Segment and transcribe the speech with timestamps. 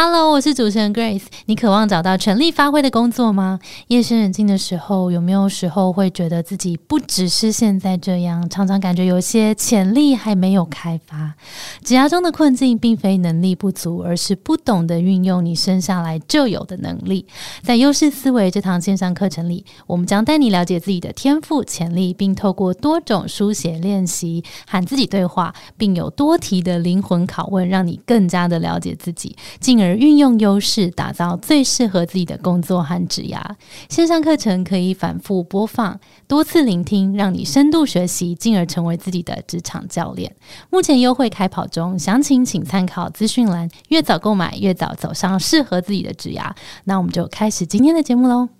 [0.00, 1.24] Hello，我是主持人 Grace。
[1.46, 3.58] 你渴望找到全力发挥的工作吗？
[3.88, 11.34] 夜深人静的时候，有没有时候会觉得自己不只是现在这样，常常感觉有些潜力还没有开发？
[11.82, 17.26] 职涯中的困境，并非能力不足，而是不懂得运用你生下来就有的能力。
[17.64, 29.78] 在优势思维这堂线上课程里，我们将带你了解自己的天赋潜力，并透过多种书写练习和自己对话，并有多题的灵魂拷问，让你更加的了解自己，进。
[29.78, 33.40] 而运用用优势，打造最适合自己的工作和职涯。
[33.88, 40.34] 线上课程可以反复播放、多次聆听，让你深度学习，进而成为自己的职场教练。
[40.68, 43.70] 目前优惠开跑中，详情请参考资讯栏。
[43.88, 46.50] 越早购买，越早走上适合自己的职涯。
[46.84, 48.50] 那我们就开始今天的节目喽。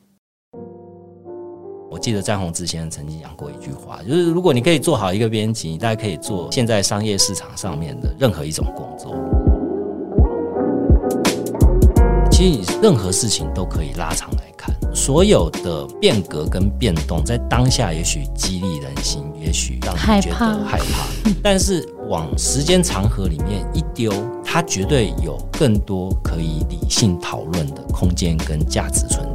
[1.90, 9.14] 我记得詹宏志先生曾经讲过一句话，就是如果你可以做好一个编辑，你大概可以做现在商业市场上面的任何一种工作。
[12.38, 21.04] 其实你任何事情都可以拉长来看，所有的变革跟变动，在当下也许激励人心，也许让你觉得害怕，
[21.42, 24.12] 但是往时间长河里面一丢，
[24.44, 29.27] 它绝对有更多可以理性讨论的空间跟价值存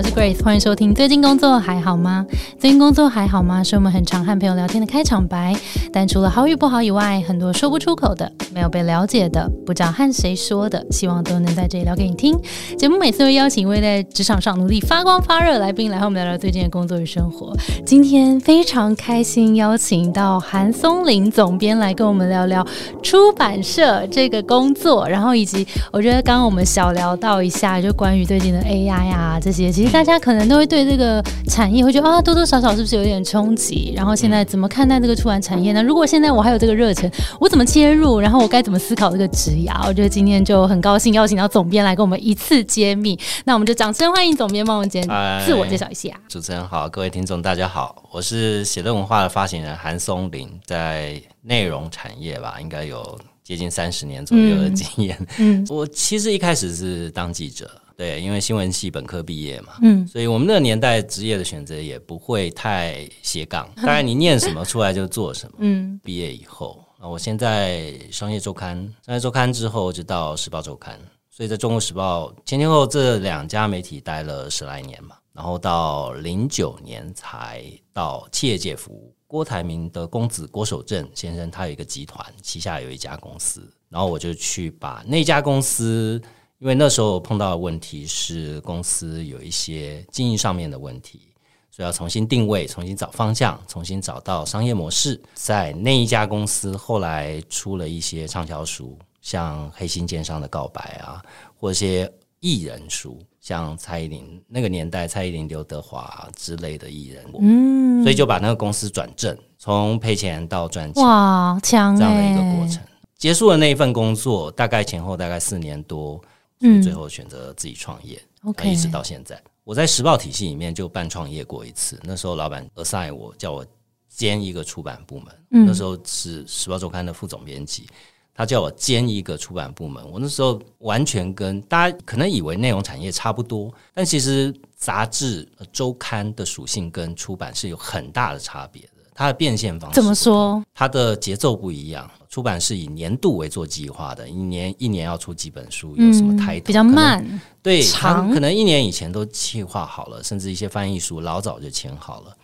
[0.00, 0.94] 我是 Grace，欢迎收听。
[0.94, 2.24] 最近工作还好吗？
[2.58, 3.62] 最近工作还好吗？
[3.62, 5.54] 是我们很常和朋友聊天的开场白。
[5.92, 12.34] 但除了好与不好以外，很多说不出口的、没有被了解的、不知道和谁说的，希望都能在这里聊给你听。
[12.78, 17.54] 节目每次会邀请一位在职场上努力发光发热来宾来和我们聊聊最近的工作与生活。
[17.84, 22.66] 今天非常开心邀请到韩松林总编来跟我们聊聊
[23.02, 29.89] 出版社这个工作，然后以及我觉得刚刚我们小聊到一下，就关于最近的 AI 啊这些，其实。
[29.92, 33.92] 大家可能都会对这个产业会觉得啊，多多少少是不是有点冲击？
[33.94, 35.82] 然后现在怎么看待这个出版产业呢？
[35.82, 37.10] 如果现在我还有这个热忱，
[37.40, 38.20] 我怎么切入？
[38.20, 39.86] 然后我该怎么思考这个职涯？
[39.88, 43.18] 我觉得今天就很高兴邀请到总编来跟我们一次揭秘。
[43.44, 45.02] 那我们就掌声欢迎总编帮我们简
[45.44, 46.10] 自我介绍一下。
[46.28, 55.18] 主持人好，各位听众大家好，我是写乐文化的发行人韩松林，在内容产业吧，应该有接近三十年左右的经验。
[55.38, 57.68] 嗯，我其实一开始是当记者。
[58.00, 65.56] 对，因为新闻系本科毕业嘛，嗯，所以我们那个年代职业的选择也不会太斜杠，当然你念什么出来就做什么。
[65.60, 77.62] 嗯，毕业以后，那我现在商业周刊，商业周刊之后就到时报周刊，所以在中国时报前前后这两家媒体待了十来年嘛，然后到零九年才
[77.92, 79.14] 到企业界服务。
[79.26, 86.18] 郭台铭的公子郭守正先生，他有一个集团，旗下有一家公司，然后我就去把那家公司。
[86.60, 91.22] 因为那时候碰到的问题是公司有一些经营上面的问题，
[91.70, 95.18] 所以要重新定位、重新找方向、重新找到商业模式。
[95.32, 101.22] 在那一家公司后来出了一些畅销书，像《黑心奸商的告白》啊，
[101.58, 112.82] 或一些艺人书，像蔡依林那个年代蔡依林、刘德华之类的艺人，嗯，所以就把那个公司转正，从赔钱到赚钱，哇，强这样的一个过程。
[113.16, 116.20] 结束了那一份工作，大概前后大概四年多。
[116.60, 119.40] 嗯，最后选择自己创业，OK，一直到现在。
[119.64, 123.64] 我在时报体系里面就办创业过一次，那时候老板 assign 我叫我
[124.08, 127.86] 兼一个出版部门，那时候是时报周刊的副总编辑，
[128.34, 130.04] 他叫我兼一个出版部门。
[130.10, 138.88] 我那时候完全跟大家可能以为内容产业差不多，但其实杂志周刊的属性跟出版是有很大的差别的。
[139.14, 140.62] 它的变现方式怎么说？
[140.74, 142.10] 它的节奏不一样。
[142.30, 146.66] 出版是以年度为做计划的，一年一年要出几本书，有什么抬头？
[146.66, 152.36] 比较慢，对，长可能一年以前都计划好了，甚至一些翻译书老早就签好了。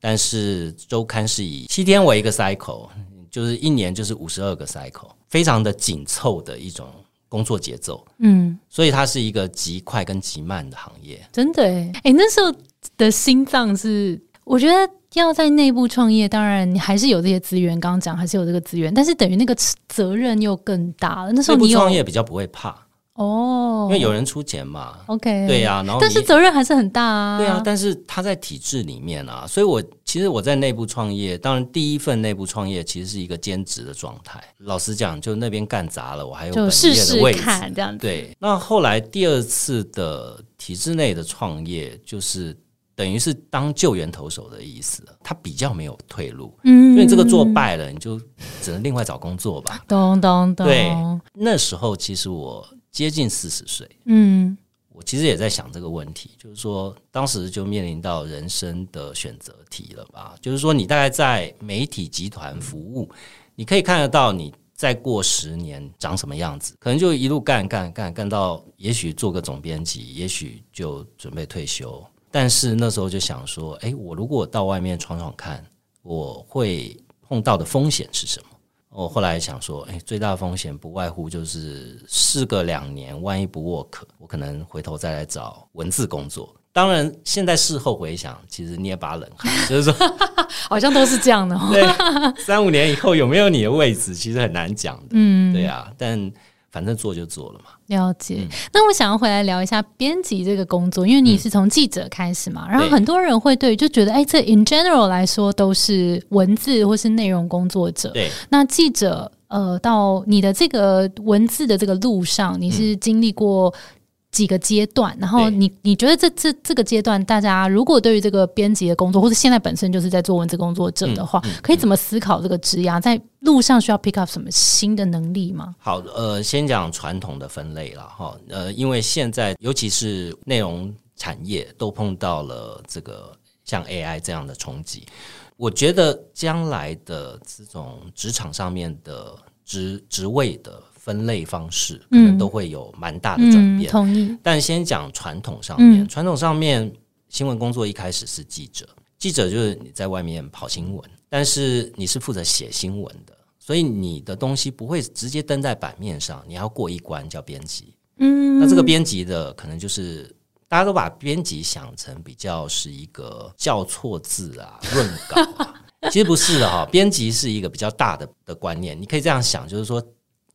[0.00, 2.88] 但是周刊是以七天为一个 cycle，
[3.30, 6.88] 就是一年就是五十二个 cycle，非常的紧凑的一种
[7.28, 8.04] 工作节奏。
[8.18, 11.24] 嗯，所以它是一个极快跟极慢的行业。
[11.32, 11.62] 真的，
[12.02, 12.52] 哎，那时候
[12.96, 14.92] 的心脏是，我觉得。
[15.14, 17.78] 要在内部创业，当然你还是有这些资源。
[17.80, 19.56] 刚刚讲还是有这个资源，但是等于那个
[19.88, 21.32] 责任又更大了。
[21.32, 22.76] 那时候你创业比较不会怕
[23.14, 24.98] 哦，因为有人出钱嘛。
[25.06, 27.38] OK，对呀，然后但是责任还是很大啊。
[27.38, 34.40] 对啊，但是他在体制里面啊，所以我其实我在内部创业，当然第一份内部创业其实是一个兼职的状态。
[34.58, 37.42] 老实讲，就那边干砸了，我还有本业的位置。
[37.74, 38.36] 这样对。
[38.38, 42.54] 那后来第二次的体制内的创业就是。
[42.98, 48.20] 等于是当救援投手的意思，他比较没有退路，嗯，所以这个做败了，你就
[48.60, 49.80] 只能另外找工作吧。
[49.86, 50.66] 咚咚咚。
[50.66, 50.90] 对，
[51.32, 54.58] 那时候其实我接近四十岁，嗯，
[54.88, 60.34] 我其实也在想这个问题，就是说当时就面临到人生的选择题了吧？
[60.42, 63.08] 就是说你大概在媒体集团服务，
[63.54, 72.04] 你可以看得到你再过十年长什么样子，可能就一路干干干干到，也许做个总编辑，也许就准备退休。
[72.30, 75.64] 但是那时候就想说，哎，我如果到外面闯闯看，
[76.02, 76.96] 我会
[77.26, 78.48] 碰到的风险是什么？
[78.90, 86.54] 我后来想说，哎，最大的风险不外乎就是试个两年，万一不 work，我可能回头再来找文字工作。
[86.72, 89.94] 当然，现在事后回想，其实捏把冷汗，就是说，
[90.68, 91.58] 好像都是这样的。
[91.70, 95.08] 对，三五年以后有没有你的位置，其实很难讲的。
[95.10, 96.30] 嗯，对啊，但
[96.70, 97.70] 反正做就做了嘛。
[97.86, 98.46] 了解。
[98.72, 108.10] 那我想要回来聊一下编辑这个工作，因为你是从记者开始嘛，然后很多人会对就觉得，哎，这 in general 来说都是文字或是内容工作者。
[108.10, 113.72] 对，那记者呃，到你的这个文字的这个路上，你是经历过。
[114.30, 123.00] 几个阶段，然后你你觉得这这这个阶段，大家如果对于这个编辑的工作，或者现在本身就是在做文字工作者的话，可以怎么思考这个职涯？
[123.00, 125.74] 在路上需要 pick up 什么新的能力吗？
[125.78, 133.32] 好，呃，先讲传统的分类了哈，呃，因为现在尤其是内容产业都碰到了这个
[133.64, 135.06] 像 AI 这样的冲击，
[135.56, 139.34] 我觉得将来的这种职场上面的
[139.64, 140.82] 职职位的。
[141.08, 143.90] 分类方式可能都会有蛮大的转变。
[143.90, 144.36] 同意。
[144.42, 146.92] 但先讲传统上面，传统上面
[147.30, 157.94] 新闻工作一开始是记者，记者就是你在外面跑新闻，但是你是负责写新闻的，所以你的东西不会直接登在版面上，你要过一关叫编辑。
[158.18, 160.30] 嗯，那这个编辑的可能就是
[160.68, 165.74] 大家都把编辑想成比较是一个校错字啊、 润稿啊，
[166.10, 166.86] 其实不是的哈。
[166.92, 170.06] 编辑是一个比较大的的观念，你可以这样想，就是说。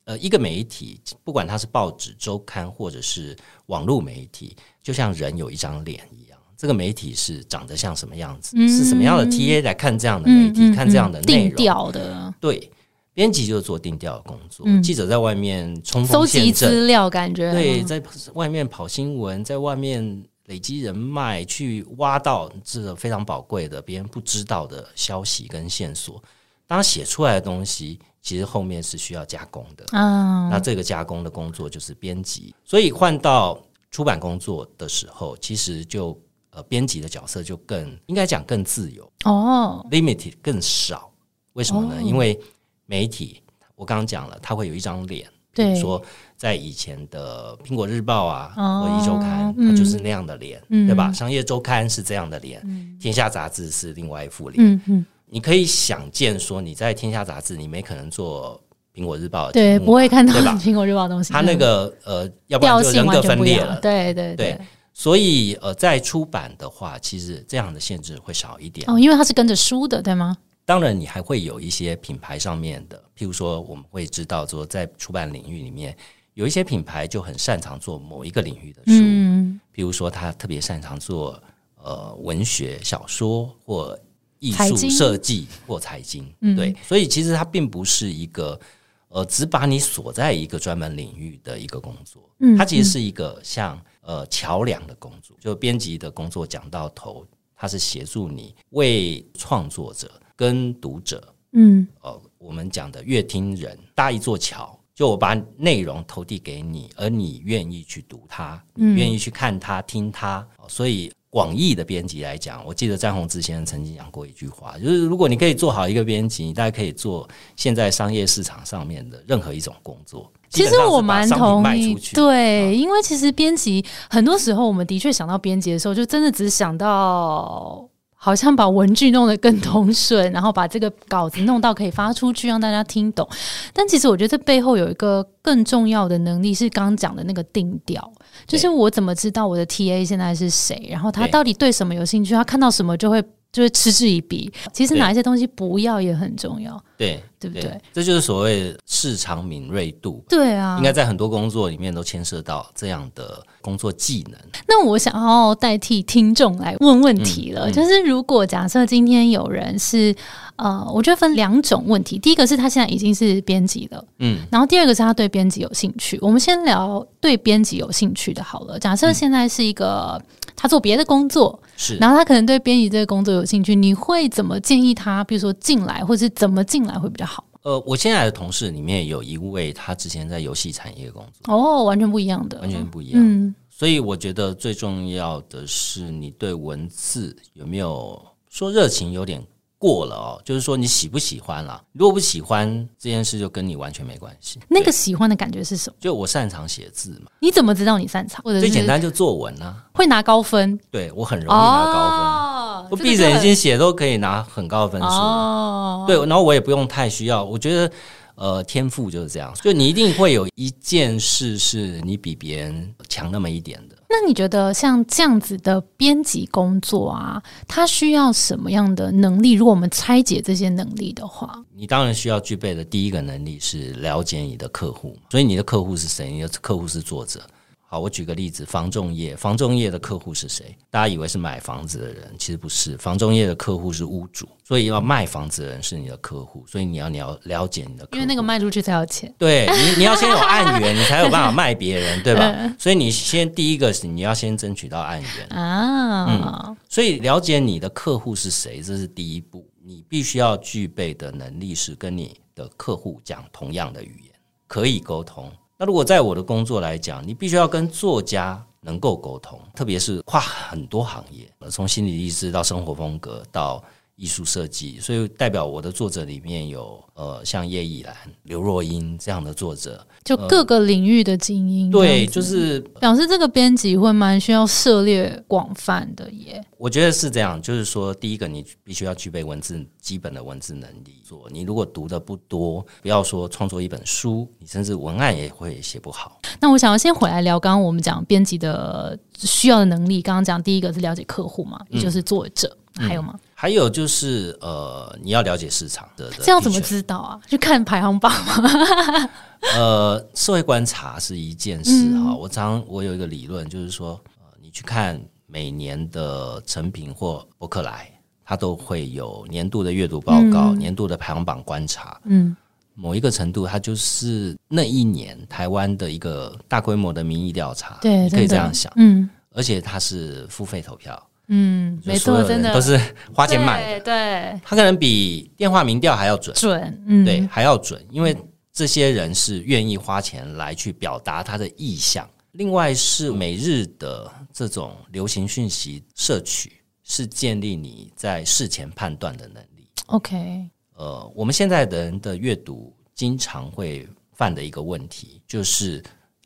[0.05, 3.33] 呃，一个媒体，不管它是报纸、周刊，或者是
[3.67, 8.57] 网络媒体，就像人有一张脸一样，这个媒体是长得像什么样子？
[8.67, 11.49] 是什么样的 TA 来看这样的媒体，看这样的内容？
[11.49, 12.33] 定调的。
[12.41, 12.69] 对，
[13.13, 18.03] 编辑就是做定调的工作，记者在外面冲锋陷阵，资料感觉对，在
[18.33, 26.21] 外面跑新闻，在外面累积人脉，去挖到这个非常宝贵的别人不知道的消息跟线索。
[26.67, 27.99] 当写出来的东西。
[28.23, 33.61] 其实后面是需要加工的，啊，那这个加工的工作就是编辑，所以换到
[33.91, 36.17] 出版工作的时候，其实就
[36.51, 39.11] 呃编辑的角色就更应该讲更自由。
[39.25, 41.11] 哦，limited 更少。
[41.51, 42.01] 为什么呢？
[42.01, 42.39] 因为
[42.85, 43.43] 媒体
[43.75, 46.01] 我刚刚讲了，它会有一张脸，比如说
[46.37, 51.11] 在以前的苹果日报啊和一周刊，它就是那样的脸，对吧？
[51.11, 52.65] 商业周刊是这样的脸，
[53.01, 55.05] 天下杂志是另外一副脸，嗯嗯。
[55.33, 58.61] 你可以想见，说你在《天下》杂志，你没可能做
[58.95, 60.31] 《苹果日报》对，不会看到
[60.61, 61.33] 《苹果日报》东西。
[61.33, 63.79] 他那个呃，要不然就人格分裂了。
[63.81, 64.55] 对对对，
[64.93, 70.37] 所以呃，在出版的话，其实这样的限制会少一点哦，因为它是跟着书的，对吗？
[70.65, 75.97] 当然，你还会有一些品牌上面的，譬如说，我们会知道说，在出版领域里面，
[76.35, 81.41] 有一些品牌就很擅长做某一个领域的书，嗯，譬如说，他特别擅长做
[81.83, 83.97] 呃文学小说或。
[84.43, 88.59] 艺术设计或财经，对，所以其实它并不是一个
[89.07, 95.37] 呃，只把你锁在一个专门领域的一个工作，嗯它其实是一个像呃桥梁的工作。
[95.39, 97.25] 就编辑的工作讲到头，
[97.55, 104.77] 它是协助你为创作者跟读者，嗯，呃，我们讲的乐听人搭一座桥。
[104.93, 111.09] 就我把内容投递给你，而你愿意去读它，愿意去看它、听它，所以。
[111.33, 120.31] 广义的编辑来讲，我记得詹宏志先生曾经讲过一句话，就是如果你可以做好一个编辑，你大概可以做现在商业市场上面的任何一种工作。
[120.49, 127.89] 其实我蛮同意，对，因为其实编辑很多时候，我们的确想到编辑的时候，就真的只想到。
[128.15, 133.27] 好像把文具弄得更通顺，然后把这个稿子弄到可以发出去，让大家听懂。
[133.73, 138.09] 但其实我觉得这背后有一个更重要的能力，是刚刚讲的那个定调，
[138.47, 143.23] 就是我怎么知道我的 T A 现在是谁，然后他到底对什么有兴趣，他看到什么就会。
[143.53, 144.51] 就是嗤之以鼻。
[144.73, 147.79] 其实哪一些东西不要也很重要，对对不对？
[147.93, 150.21] 这就是所谓市场敏锐度。
[150.27, 154.37] 对啊，应该在很多工作里面都牵涉到这样的工作技能。
[154.67, 160.15] 那我想要代替听众来问问题了，就是如果假设今天有人是
[160.55, 162.17] 呃，我觉得分两种问题。
[162.17, 166.17] 第一个是他现在已经是编辑了，嗯，然后第二个是他对编辑有兴趣。
[166.21, 168.79] 我们先聊对编辑有兴趣的好了。
[168.79, 170.19] 假设现在是一个。
[170.63, 175.21] 他做别的工作，是，然后他可能对编辑这个工作有兴趣，你会怎么建议他？
[175.25, 177.43] 比如说进来，或者是怎么进来会比较好？
[177.63, 183.21] 呃，我现在的同事里面有一位，他之前在游戏产业工作，哦，完全不一样的，完全不一样。
[183.21, 188.17] 嗯，所以我觉得最重要的是，你对文字有没有
[188.49, 189.45] 说热情有点
[189.83, 191.81] 过了哦，就是说你喜不喜欢了？
[191.91, 194.57] 如果不喜欢这件事，就跟你完全没关系。
[194.69, 195.97] 那个喜欢的感觉是什么？
[195.99, 197.29] 就我擅长写字嘛。
[197.41, 198.41] 你怎么知道你擅长？
[198.45, 200.79] 或者最简单就作文啊，会拿高分。
[200.89, 206.07] 对我很容易拿高分，我闭着眼睛写都可以拿很高的分数。
[206.07, 207.43] 对，然后我也不用太需要。
[207.43, 207.91] 我觉得。
[208.43, 213.95] 呃，天赋就是这样，就你一定会有一件事是你比别人强那么一点的。
[214.09, 219.53] 那你觉得像这样子的编辑工作啊，它需要什么样的能力？
[219.53, 225.17] 如果我们拆解这些能力的话，你当然需要具备的第一个能力是了解你的客户。
[225.29, 226.29] 所以你的客户是谁？
[226.29, 227.39] 你的客户是作者。
[227.93, 230.75] 好，我举个例子，房仲业，房仲业的客户是谁？
[230.89, 232.97] 大家以为是买房子的人，其实不是。
[232.97, 239.31] 房仲业的客户是屋主，所以要卖房子的人是你的客户，所以你要你要了解你的，因为那个卖出去才有钱。
[239.37, 242.51] 对你，你要先有案源，你才有办法 卖别人，对吧？
[242.79, 246.25] 所以你先第一个是你要先争取到案源啊。
[246.71, 249.69] 嗯，所以了解你的客户是谁，这是第一步。
[249.85, 254.33] 你必须要具备的能力是跟你的客户讲同样的语言，
[254.65, 255.51] 可以沟通。
[255.77, 263.83] 那如果在我的工作来讲，你必须要跟作家能够沟通，特别是跨很多行业，从心理意识到生活风格到。
[264.23, 271.91] 艺术设计，所以代表我的作者里面有呃，像叶以兰、刘若英这样的作者，就各个领域的精英。
[271.91, 276.63] 对，就是表示这个编辑会蛮需要涉猎广泛的耶。
[276.77, 281.21] 我觉得是这样，就是说，第一个你必须要具备文字基本的文字能力。
[281.21, 286.39] 做你如果读的不多，不要说创作一本书，你甚至文案也会写不好。
[286.61, 293.37] 那我想要先回来聊，刚刚我们讲编辑的需要的能力，刚刚讲第一个是了解客户嘛，也就是作者，还有吗？
[293.63, 297.39] 还有就是，呃，你要了解市场的，这要怎么知道啊？
[297.47, 298.59] 去看排行榜吗？
[299.77, 302.35] 呃，社会观察是一件事哈。
[302.35, 305.17] 我常我有一个理论，就是说，呃，你去看
[305.47, 308.11] 每年的成品或博客来，
[308.43, 312.19] 它都会有年度的阅读报告、年度的排行榜观察。
[312.25, 312.53] 嗯，
[312.95, 317.97] 某一个程度，它就是那一年台湾的一个大规模的民意调查。
[318.01, 318.91] 对，你可以这样想。
[318.97, 321.17] 嗯，而且它是付费投票。
[321.47, 322.99] 嗯，没错，真的都是
[323.33, 324.05] 花钱买的。
[324.05, 328.35] 对，他可能比电话民调还要准，准，嗯，对，还要准，因为
[328.71, 332.27] 这些人是愿意花钱来去表达他的意向。
[332.53, 339.89] 另外是每日的这种流行讯息摄取，是建立你在事前判断的能力。
[340.05, 346.01] OK，呃，我们现在的人的阅读经常会犯的一个问题，就是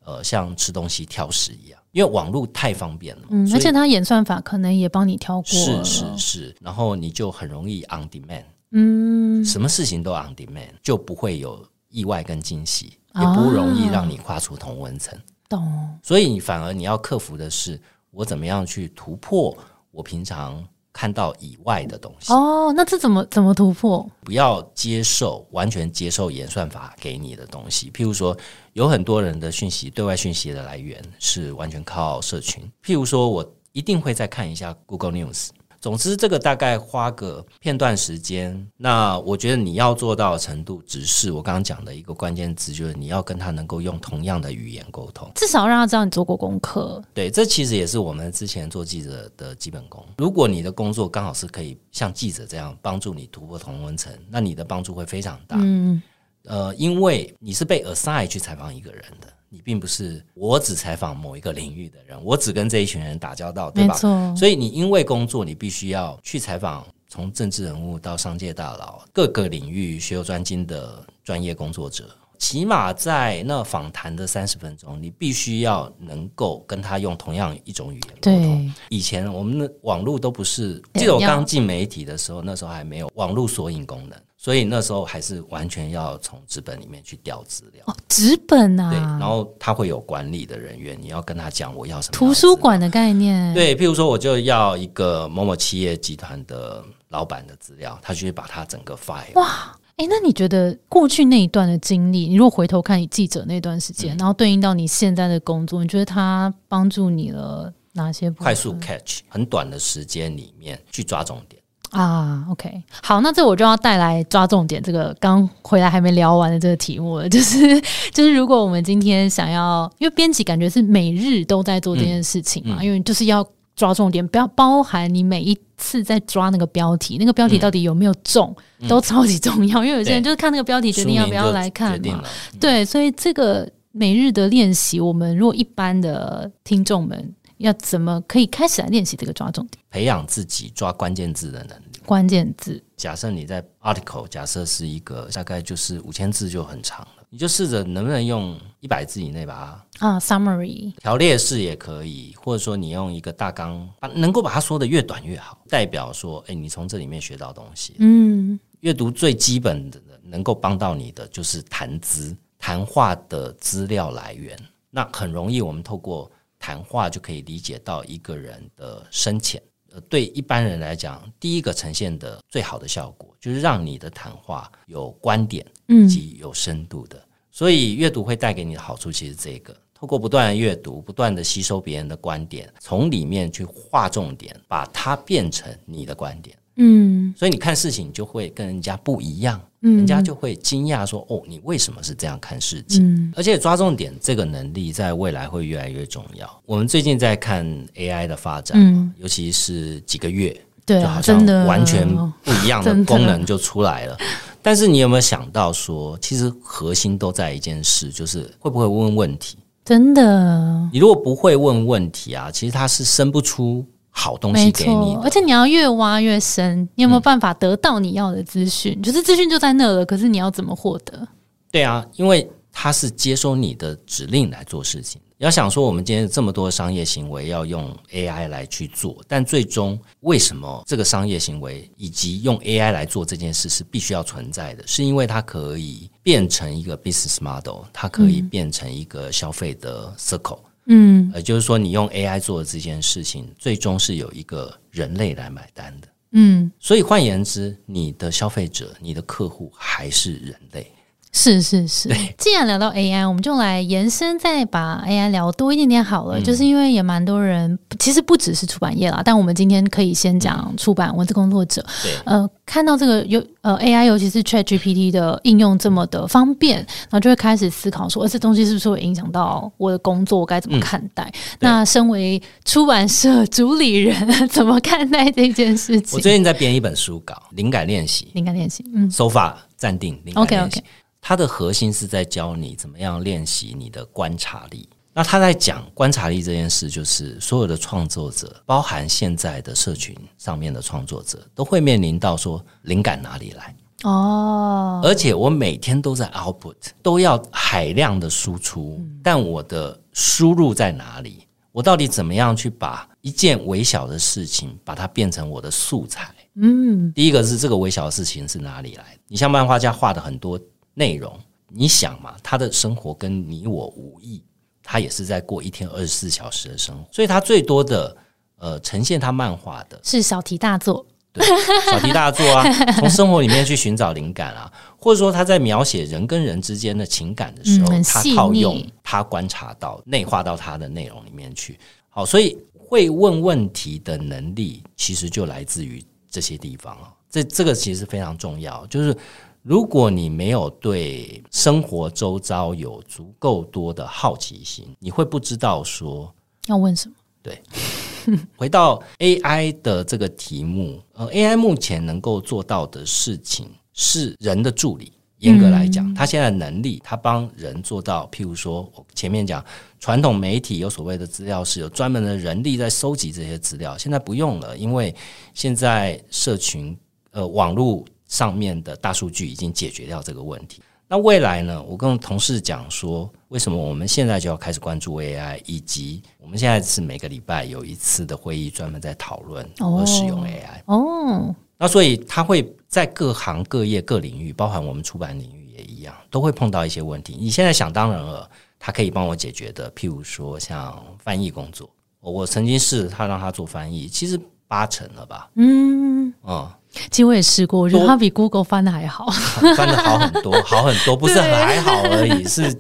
[0.06, 1.80] 呃，像吃东西挑食一样。
[1.98, 15.18] 因为网络太方便了，嗯，而且它演算法可能也帮你挑过，是是是，然后你就很容易 on demand，嗯，什么事情都 on demand，就不会有意外跟惊喜，也不容易让你跨出同温层，
[15.50, 15.98] 懂？
[16.04, 19.58] 所以你反而你要克服的是，我怎么样去突破
[19.90, 20.64] 我平常。
[20.98, 24.04] 看到以外的东西哦，那这怎么怎么突破？
[24.24, 27.92] 不要接受完全接受演算法给你的东西。
[27.92, 28.36] 譬如说，
[28.74, 32.64] 有很多人的讯息，对外讯息的来源是完全靠社群。
[32.84, 35.50] 譬如说，我一定会再看一下 Google News。
[35.80, 38.68] 总之，这个大概花个片段时间。
[38.76, 47.02] 那我觉得你要做到的程度，只是我刚刚讲的一个关键词，就是你要跟他能够用同样的语言沟通，至少让他知道你做过功课。
[47.14, 50.04] 对，这其实也是我们之前做记者的基本功。
[50.18, 55.58] 如果你的工作刚好是可以像记者这样帮助你突破同温层，那你的帮助会非常大。
[55.60, 56.02] 嗯，
[56.46, 59.28] 呃，因为你是被 assign 去采访一个人的。
[59.58, 63.96] 你并不是我只采访某一个领域的人，我只跟这一群人打交道，对吧？
[64.36, 72.08] 所以你因为工作，你必须要去采访从政治人物到商界大佬，各个领域学有专精的专业工作者。
[72.38, 78.72] 起码在那访谈的三十分钟，你必须要能够跟他用同样一种语言沟通。
[78.90, 87.84] 以前我们的网络都不是，记得我刚进媒体的时候，那时候还没有网络索引功能，所以那时候还是完全要从纸本里面去调资料。
[87.88, 93.54] 哦，纸本啊，对，然后他会有管理的人员，你要跟他讲我要什么图书馆的概念。
[93.54, 99.76] 对，譬如说我就要一个某某企业集团的老板的资料，他就会把他整个 file 哇。
[99.98, 108.30] 哎，那你觉得过去那一段的经历，你如果回头看你记者那段时间，然后对应到你现在的工作，你觉得他帮助你了哪些？
[108.30, 111.57] 快速 catch，很短的时间里面去抓重点
[111.92, 112.46] 啊。
[112.50, 123.48] OK，好，那这我就要带来抓重点这个刚回来还没聊完的这个题目了，就是就是如果我们今天想要，因为编辑感觉是每日都在做这件事情嘛，因为就是要。
[123.78, 128.52] 抓重点，不要包含你每一次在抓那个标题，那个标题到底有没有中，
[128.88, 129.86] 都超级重要。
[129.86, 132.24] 因为有些人就是看那个标题决定要不要来看嘛。
[132.60, 142.00] 对，所以这个每日的练习，我们如果一般的听众们要怎么可以开始来练习这个抓重点，培养自己抓关键字的能力。
[142.06, 142.82] 关键字。
[142.96, 157.96] 假设你在 article，假设是一个大概就是五千字就很长了，你就试着能不能用一百字以内把它啊 summary 条列式也可以，或者说你用一个大纲，把能够把它说的越短越好，代表说，哎，你从这里面学到东西。
[158.00, 164.58] 嗯，阅读最基本的能够帮到你的就是谈资，谈话的资料来源，
[164.90, 169.62] 那很容易我们透过谈话就可以理解到一个人的深浅。
[169.94, 177.24] 呃对一般人来讲，第一个呈现的最好的效果，就是让你的谈话有观点，以及有深度的。
[177.50, 186.56] 所以阅读会带给你的好处，其实这个，透过不断的阅读，不断的吸收别人的观点，从里面去划重点，把它变成你的观点。
[186.76, 189.60] 嗯，所以你看事情就会跟人家不一样，
[189.96, 196.62] 人家就会惊讶说：“哦，你为什么是这样看事情？”而且抓重点这个能力在未来会越来越重要。
[196.66, 197.66] 我们最近在看
[197.96, 202.08] AI 的发展，尤其是几个月，对，好像完全
[202.44, 204.18] 不一样 的功能就出来了。
[204.62, 209.58] 但是你有没有想到说，其实核心都在一件事，就是会不会问问题？
[209.86, 213.86] 真的，你如果不会问问题啊，其实它是生不出。
[214.20, 216.90] 好东西给你，而且你要越挖越深。
[216.96, 219.00] 你有没有办法得到你要的资讯？
[219.04, 221.28] 就是资讯就在那了，可是你要怎么获得？
[221.70, 225.22] 对啊，因为他是接收你的指令来做事情。
[225.38, 234.84] 要想说，我们今天这么多商业行为要用 AI 来去做，但最终为什么这个商业行为以及用 AI 来做这件事是必须要存在的？
[234.88, 240.58] 是因为它可以变成一个 business model，它可以变成一个消费的 circle。
[240.58, 240.64] 嗯，
[241.34, 246.08] 呃，就是说，你用 AI 做的这件事情，最终是有一个人类来买单的。
[246.32, 250.92] 嗯，所以换言之，你的消费者、你的客户还是人类。
[251.38, 256.42] 是是是，既然聊到 AI，我们就来延伸，再把 AI 聊多一点点好了。
[256.42, 261.86] 就是因为也蛮多人，其实不只是出版业啦，但我们今天可以先讲出版文字工作者。
[262.02, 270.40] 对呃，看到这个有呃 AI，尤其是 ChatGPT 的应用这么的方便，然后就会开始思考说，这东西是不是会影响到我的工作？
[270.40, 271.32] 我该怎么看待？
[271.60, 274.16] 那身为出版社主理人，
[274.50, 276.18] 怎么看待这件事情？
[276.18, 280.82] 我最近在编一本书稿，灵感练习，灵感练习，嗯，so far 暂定，OK OK。
[281.22, 284.88] 它的核心是在教你怎么样练习你的观察力。
[285.14, 295.02] 那他在讲观察力这件事，就是所有的创作者，包含现在的社群上面的创作者，都会面临到说灵感哪里来哦。
[295.04, 301.48] 而且我每天都在 output，都要海量的输出，但我的输入在哪里？
[301.72, 306.32] 我到底怎么样去把一件微小的事情，把它变成我的素材？
[306.62, 309.18] 嗯，第一个是这个微小的事情是哪里来？
[309.28, 310.60] 你像漫画家画的很多。
[310.98, 314.44] 内容，你想嘛，他的生活跟你我无异，
[314.82, 318.18] 他也是在过一天二十四小时的生活，所以他最多的
[318.58, 321.46] 呃呈现他漫画的是小题大做，对，
[321.92, 331.78] 小题大做啊，从生活里面去寻找灵感啊，或者说他在描写人跟人之间的情感的时候，他套用他观察到内化到他的内容里面去。
[332.10, 339.16] 好，所以会问问题的能力，其实就来自于这些地方啊，这这个其实非常重要，就是。
[339.68, 346.34] 如果你没有对生活周遭有足够多的好奇心，你会不知道说
[346.68, 347.16] 要问什么。
[347.44, 347.62] 对，
[348.56, 355.12] 回到 AI 的这个题目，呃，AI 目前能够做到的事情是人的助理。
[355.40, 359.64] 严格来讲，它现在能力，它帮人做到，譬如说，我前面讲
[360.00, 365.14] 传统媒体有所谓的资料室，有专门的人力在收集这些资料，现在不用了，因为
[365.54, 366.98] 现在社群
[367.32, 368.06] 呃网络。
[368.28, 370.82] 上面的大数据已经解决掉这个问题。
[371.10, 371.82] 那未来呢？
[371.84, 380.82] 我跟同事讲说，为什么我们现在就要开始关注 AI，以及我们现在是每个礼拜有一次的会议，专门在讨论和使用 AI。
[380.84, 387.38] 哦，那所以他会在各行各业各领域，包含我们出版领域也一样，都会碰到一些问题。
[387.40, 394.38] 你现在想当然了，它可以帮我解决的，譬如说像翻译工作，我曾经试他让他做翻译，其实
[394.68, 395.50] 八成了吧？
[395.56, 396.70] 嗯嗯。
[397.10, 399.28] 其实我也试过，我觉得它比 Google 翻的还好，
[399.76, 402.76] 翻的好很多， 好很多，不是还好而已，是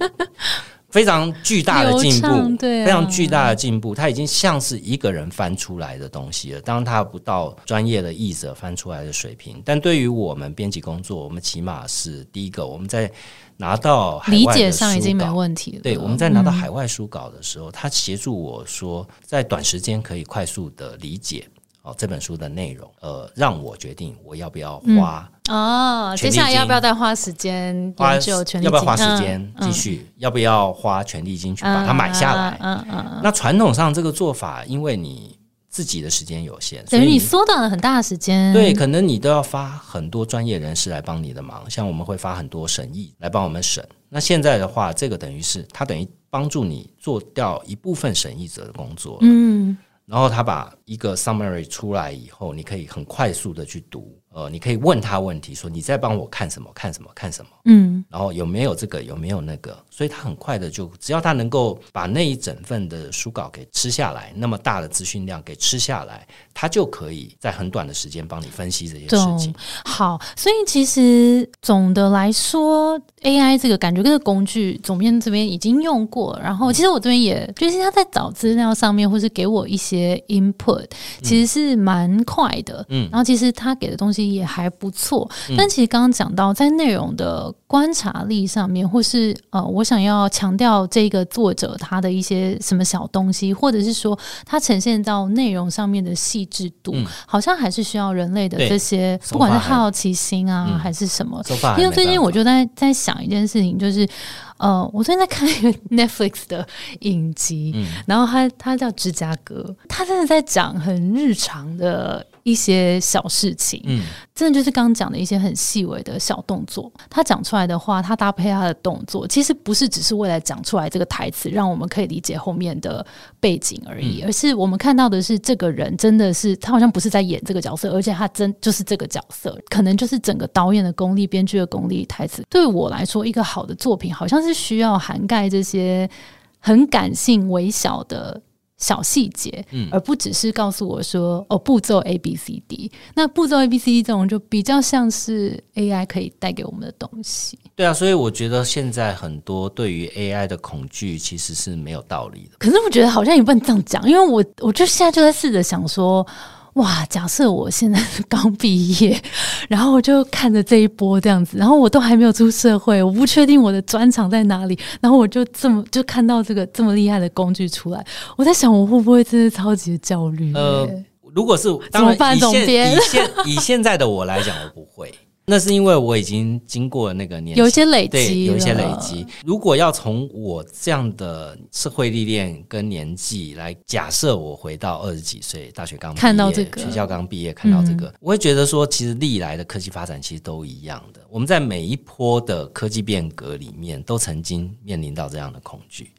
[0.89, 3.93] 非常巨大的进步，对，非常巨大的进步。
[3.93, 13.11] 它已经像是一个人翻出来的东西了，当然它不到专业的译者翻出来的水平，但对于我们编辑工作，我们起码是第一个，我们在
[13.57, 15.81] 拿到理解上已经没问题了。
[15.83, 21.47] 对，我们在拿到海外书稿的时候，他协助我说，在短时间可以快速的理解。
[21.87, 28.43] 哦，这本书的内容，呃，让我决定我要不要花哦，接下来要不要再花时间研究？
[28.61, 30.05] 要不要花时间继续？
[30.17, 32.57] 要不要花全力金去把它买下来？
[32.61, 33.21] 嗯嗯。
[33.23, 38.51] 那传统上这个做法，因为你自己的时间有限，等于你缩短了很大的时间。
[38.51, 43.87] 对，可能你都要发很多专业人士来帮你的忙，像我们会发很多审议来帮我们审。
[44.09, 49.19] 那现在的话，这个等于是他等于帮助你做掉一部分审议者的工作。
[49.21, 49.77] 嗯。
[50.07, 69.53] 然后他把一个 summary 出来以后，你可以很快速的去读，呃，你可以问他问题，说你在帮我看什么，看什么，看什么，嗯，然后有没有这个，有没有那个，所以他很快的就，只要他能够把那一整份的书稿给吃下来，那么大的资讯量给吃下来，他就可以在很短的时间帮你分析这些事情。
[69.85, 73.01] 好，所以其实总的来说。
[73.23, 80.85] AI 这个感觉，这个工具总编这边已经用过，然后其实我这边也就是他在找资料上面，或是给我一些 input，
[81.23, 96.93] 其实是蛮快的，嗯，然后其实他给的东西也还不错，但其实刚刚讲到在内容的观察力上面，或是呃，我想要强调这个作者他的一些什么小东西，或者是说他呈现到内容上面的细致度，
[97.25, 101.41] 好像还是需要人类的这些，不管是好奇心啊，还是什么，
[101.77, 102.93] 因为最近我就在在。
[102.97, 104.09] 想一件事情，就是，
[104.57, 106.67] 呃，我最近在看一个 Netflix 的
[107.01, 112.25] 影集，然后他他叫芝加哥，他真的在讲很日常的。
[112.47, 114.01] 一些小事情，嗯，
[114.33, 116.89] 真的就是刚刚讲的一些很细微的小动作。
[117.09, 123.05] 他讲出来的话，他搭配他的动作，其实不是只是为了讲出来这个台词，让我们可以理解后面的
[123.41, 132.41] 背景而已，而是我们看到的是这个人真的是他好像不是在演这个角色，而且他真就是这个角色，可能就是整个导演的功力、编剧的功力、台词。
[132.49, 136.09] 对我来说，一个好的作品好像是需要涵盖这些
[136.61, 138.41] 很感性、微小的。
[138.77, 142.91] 小细节，嗯，而不只是告诉我说哦，步骤 A B C D。
[143.15, 147.57] 那步骤 A B C D 这种就比较像是 A I 可以带给我们的东西。
[147.75, 152.57] 对啊，所以我觉得现在很多对于 A I 的恐惧其实是没有道理的。
[152.59, 156.25] 可是我觉得好像也不能这样讲，因为我我就现在就在试着想说。
[156.77, 157.05] 哇！
[157.09, 159.21] 假设我现在是 刚毕业，
[159.69, 168.05] 然后我就看着这一波这样子，然后我都还没有出社会，我不确定我的专长在哪里，然后我就这么就看到这个这么厉害的工具出来，
[168.37, 170.53] 我在想我会不会真的超级焦虑？
[170.53, 170.87] 呃，
[171.33, 172.37] 如果是怎么办？
[172.37, 175.13] 总编以现以现在的我来讲，我不会。
[175.49, 179.25] 那是因为我已经经过那个年，有一些累积，有一些累积。
[179.45, 191.21] 如果要从我这样的社会历练跟年纪来假设，我回到二十几岁，大学刚看到这个学校刚毕业，看到这个，我会觉得说，其实历来的科技发展其实都一样的。
[191.29, 196.11] 我们在每一波的科技变革里面，都曾经面临到这样的恐惧。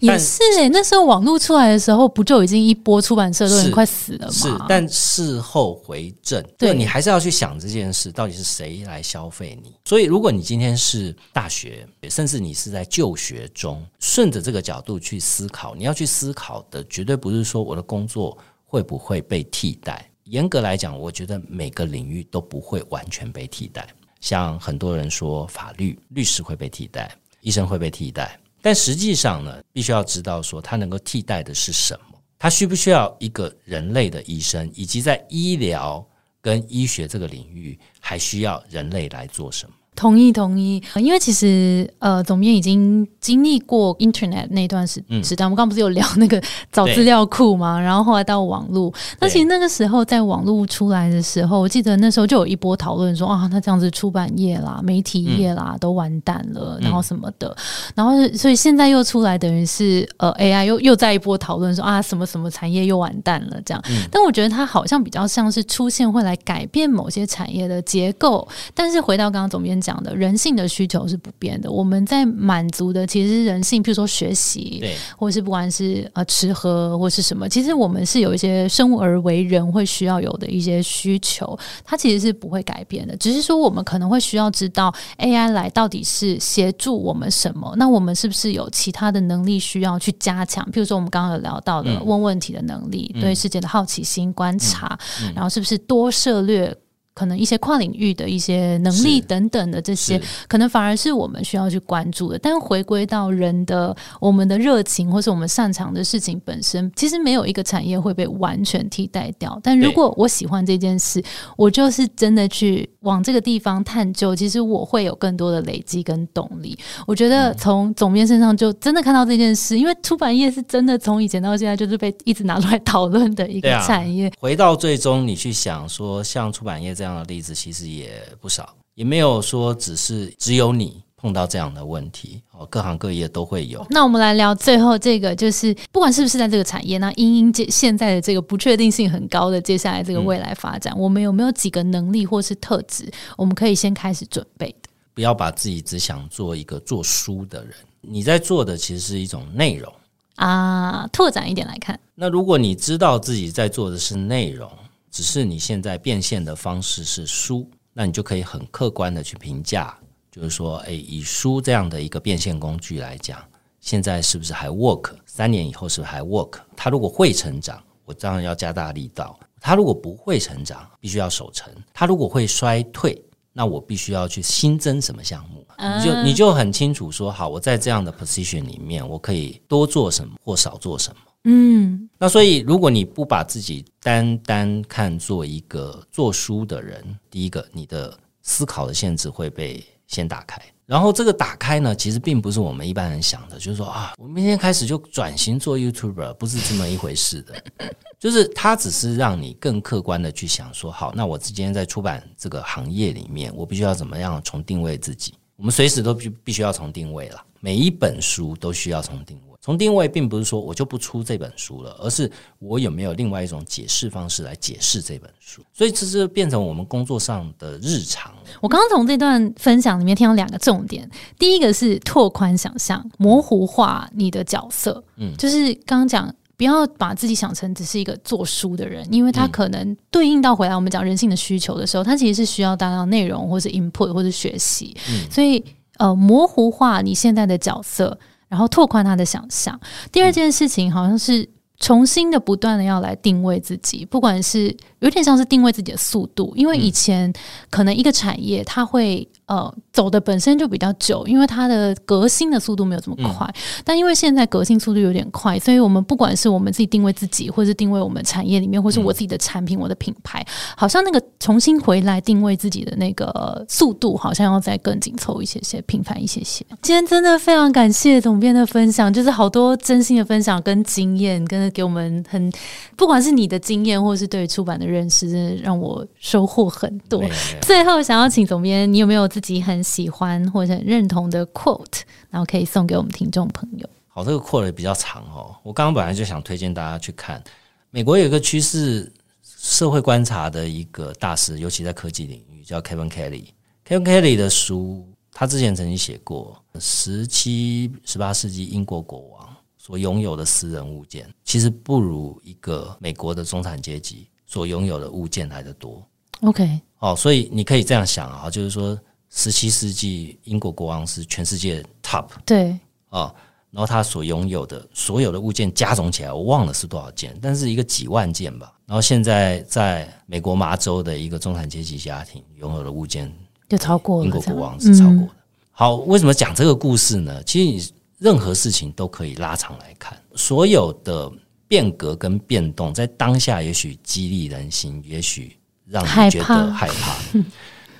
[0.00, 4.32] 也是哎，那时候网络出来的时候，不就已经一波出版社都已经快死了吗？
[4.32, 9.74] 是，但事后回正，对你还是要去想这件事到底是谁来消费你。
[9.84, 20.08] 所以，如果你今天是大学，甚至你是在就学中，顺着这个角度去思考，你要去思考的绝对不是说我的工作会不会被替代。
[20.24, 23.86] 严格来讲，我觉得每个领域都不会完全被替代。
[24.20, 28.38] 像很多人说，法律律师会被替代，医生会被替代。
[28.62, 32.18] 但实际上呢，必须要知道说，它能够替代的是什么？
[32.38, 36.04] 它需不需要一个人类的医生，以及在医疗
[36.40, 39.74] 跟医学这个领域，还需要人类来做什么？
[39.94, 45.44] 同意同意，因为其实呃，总编已经经历过 Internet 那段时时代。
[45.44, 48.92] 我们刚不是有聊那个找资料库嘛，然后后来到网络。
[49.20, 57.54] 那其实那个时候在网络出来的时候，我记得那时候就有一波讨论说啊，那这样子出版业啦、媒体业啦都完蛋了，然后什么的。
[57.94, 63.82] 然后所以现在又出来，等于是呃 AI 又又在一波讨论说啊，什么什么产业又完蛋了这样。
[64.10, 68.48] 但我觉得它好像比较像是出现会来改变某些产业的结构。
[68.72, 69.81] 但是回到刚刚总编。
[69.82, 90.64] 讲的人性的需求是不变的，我们在满足的其实是人性，譬如说学习，对，或者是不管是呃吃喝或是什么，其实我们是有一些生而为人会需要有的一些需求，它其实是不会改变的，只是说我们可能会需要知道 AI 来到底是协助我们什么，那我们是不是有其他的能力需要去加强？
[90.72, 94.98] 譬如说我们刚刚有聊到的问问题的能力，对世界的好奇心、观察，
[95.34, 96.74] 然后是不是多涉略？
[97.14, 102.38] 可能一些跨领域的一些能力等等的这些，可能反而是我们需要去关注的。
[102.38, 109.58] 但回归到人的我们的热情，或是我们擅长的事情本身，其实没有一个产业会被完全替代掉。
[109.62, 111.22] 但如果我喜欢这件事，
[111.56, 116.78] 我就是真的去往这个地方探究，其实我会有更多的累积跟动力。
[117.06, 124.32] 我觉得从总编身上就真的看到这件事，因为出版业是真的从以前到现在就是被一直拿出来讨论的一个产业。
[124.38, 133.84] 回到最终，你去想说，像出版业这样的例子其实也不少，也没有说只是只有你碰到这样的问题哦，各行各业都会有。
[133.90, 144.88] 那我们来聊最后这个，就是不管是不是在这个产业，那因因这现在的这个不确定性很高的接下来这个未来发展，我们有没有几个能力或是特质，我们可以先开始准备的？
[145.12, 149.92] 不要把自己只想做一个做书的人，你在做的其实是一种内容
[150.36, 151.08] 啊。
[151.12, 154.70] 拓展一点来看，那如果你知道自己在做的是内容，
[155.12, 159.96] 只是你现在变现的方式是书，那你就可以很客观的去评价。
[160.30, 163.38] 就是说，诶，以书这样的一个变现工具来讲，
[163.80, 165.12] 现在是不是还 work？
[165.26, 166.54] 三年以后是不是还 work？
[166.74, 173.22] 它如果会成长，我当然要加大力道；它如果不会成长，必须要守成；它如果会衰退，
[173.52, 175.66] 那我必须要去新增什么项目？
[175.98, 181.16] 你就你就很清楚说，好，我在这样的 position 里面，我可以多做什么或少做什么。
[181.44, 189.84] 嗯，那所以如果你不把自己单单看作一个做书的人，第一个，你的思考的限制会被。
[190.08, 197.54] 先打开，然后这个打开呢，其实并不是我们一般人想的，就是说啊，我明天开始就转型做 YouTuber，不是这么一回事的。
[198.20, 205.32] 就是它只是让你更客观的去想说，好，那我今天在出版这个行业里面，我必须要怎么样重定位自己？
[205.56, 209.51] 我们随时都必必须要重定位了，每一本书都需要重定位。
[209.64, 215.62] 从定位，并不是说我就不出这本书了，而是我有没有另外一种解释方式来解释这本书。
[215.72, 218.34] 所以，这是变成我们工作上的日常。
[218.60, 225.00] 我刚刚从这段分享里面听到两个重点，第一个是拓宽想象，模糊化你的角色。
[225.18, 234.92] 嗯，就是刚刚讲，不要把自己想成只是一个做书的人，因为他可能对应到回来我们讲人性的需求的时候，他其实是需要大量内容，或是 input，或是学习。
[235.08, 235.64] 嗯，所以
[235.98, 238.18] 呃，模糊化你现在的角色。
[238.52, 239.80] 然后拓宽他的想象。
[240.12, 247.32] 第二件事情好像是重新的、不断的要来定位自己，不管是有点像是定位自己的速度，因为以前
[247.70, 249.26] 可能一个产业它会。
[249.52, 253.46] 呃，走的本身就比较久，因为它的革新的速度没有这么快。
[253.84, 260.42] 但因为现在革新速度有点快，所以我们不管是我们自己定位自己，或是定位我们产业里面，或是我自己的产品、我的品牌，
[260.74, 266.64] 好像那个重新回来定位自己的那个速度，好像要再更紧凑一些些、频繁一些些。
[266.80, 272.50] 今天真的非常感谢总编的分享，就是好多真心的分享跟经验，跟给我们很
[272.96, 277.22] 不管是你的经验，或是对出版的认识，真的让我收获很多。
[277.60, 283.88] 最后，想要请总编，你有没有自自己很喜欢或者认同的 quote，然后可以送给我们听众朋友。
[284.08, 285.56] 好，这个 quote 比较长哦。
[285.62, 287.42] 我刚刚本来就想推荐大家去看。
[287.88, 289.10] 美国有一个趋势
[289.42, 293.46] 社会观察的一个大师，尤其在科技领域，叫 Kevin Kelly。
[293.86, 306.06] Kevin Kelly 的书，他之前曾经写过，十七、十八世纪英国国王所拥有的私人物件，其实不如一个美国的中产阶级所拥有的物件来的多。
[306.42, 308.98] OK，哦，所以你可以这样想啊，就是说。
[309.34, 313.34] 十七世纪，英国国王是全世界 top，对啊，
[313.70, 318.70] 然后他所拥有的所有的物件加总起来，我忘了是多少件，但是一个几万件吧。
[318.86, 323.32] 然后现在在美国麻州的一个中产阶级家庭拥有的物件，
[323.70, 325.30] 就超过英国国王是超过的。
[325.70, 327.42] 好，为什么讲这个故事呢？
[327.44, 331.32] 其实你任何事情都可以拉长来看，所有的
[331.66, 337.16] 变革跟变动，在当下也许激励人心，也许让你觉得害怕。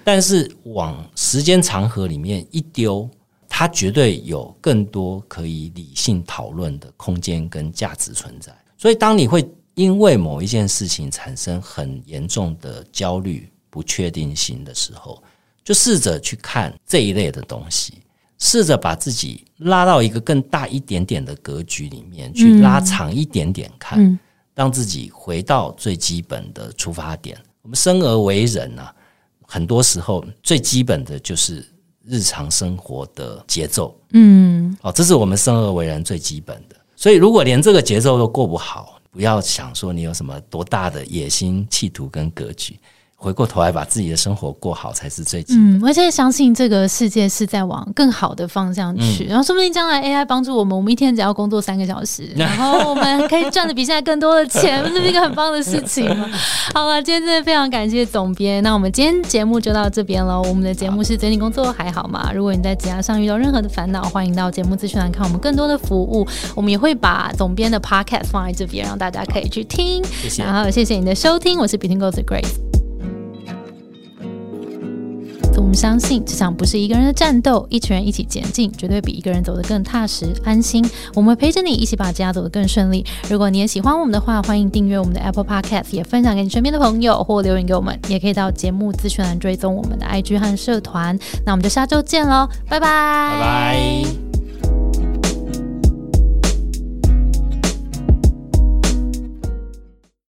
[0.05, 3.09] 但是往时间长河里面一丢，
[3.49, 8.53] 它绝对有更多可以理性讨论的空间跟价值存在。
[8.77, 15.23] 所以，当你会因为某一件事情产生很严重的焦虑、不确定性的时候，
[15.63, 18.03] 就试着去看这一类的东西，
[18.39, 24.19] 试着把自己拉到一个更大一点点的格局里面去，拉长一点点看，
[24.55, 27.39] 让自己回到最基本的出发点。
[27.63, 28.93] 我们生而为人啊。
[29.53, 31.63] 很多时候，最基本的就是
[32.07, 33.95] 日常生活的节奏。
[34.15, 36.77] 嗯，哦，这是我们生而为人最基本的。
[36.97, 42.79] 所以，如果连这个节奏都过不好，不要想说你有什么多大的野心、企图跟格局。
[43.23, 56.29] 回过头来把自己的生活过好才是最嗯，我现在相信这个世界是在往更好的方向去，然后说不定将来 AI 帮助我们，我们一天只要工作三个小时， 然后我们可以赚的比现在更多的钱，这是一个很棒的事情吗？
[56.75, 60.41] 好了，今天真的非常感谢总编，那我们今天节目就到这边了。
[60.43, 62.33] 我们的节目是整理工作还好吗？
[62.35, 66.27] 如果你在职涯上遇到任何的烦恼，欢迎到节目资讯栏看我们更多的服务。
[66.57, 70.03] 我们也会把总编的 Podcast 放在这边，让大家可以去听。
[70.05, 72.82] 谢谢，然后谢谢你的收听，我是 Between Goals Grace。
[75.57, 80.85] 我们相信这场不是一个人的战斗，一群人一起前进，绝对比一个人走得更踏实安心。
[81.15, 83.05] 我们陪着你一起把家走得更顺利。
[83.29, 91.19] 如果你也喜欢我们的话，欢迎订阅我们的 Apple Podcast，也分享给你身边的朋友，或留言给我们，也可以到节目资讯栏追踪我们的 IG 和社团。
[91.47, 94.42] 那我们就下周见喽，拜拜，拜拜。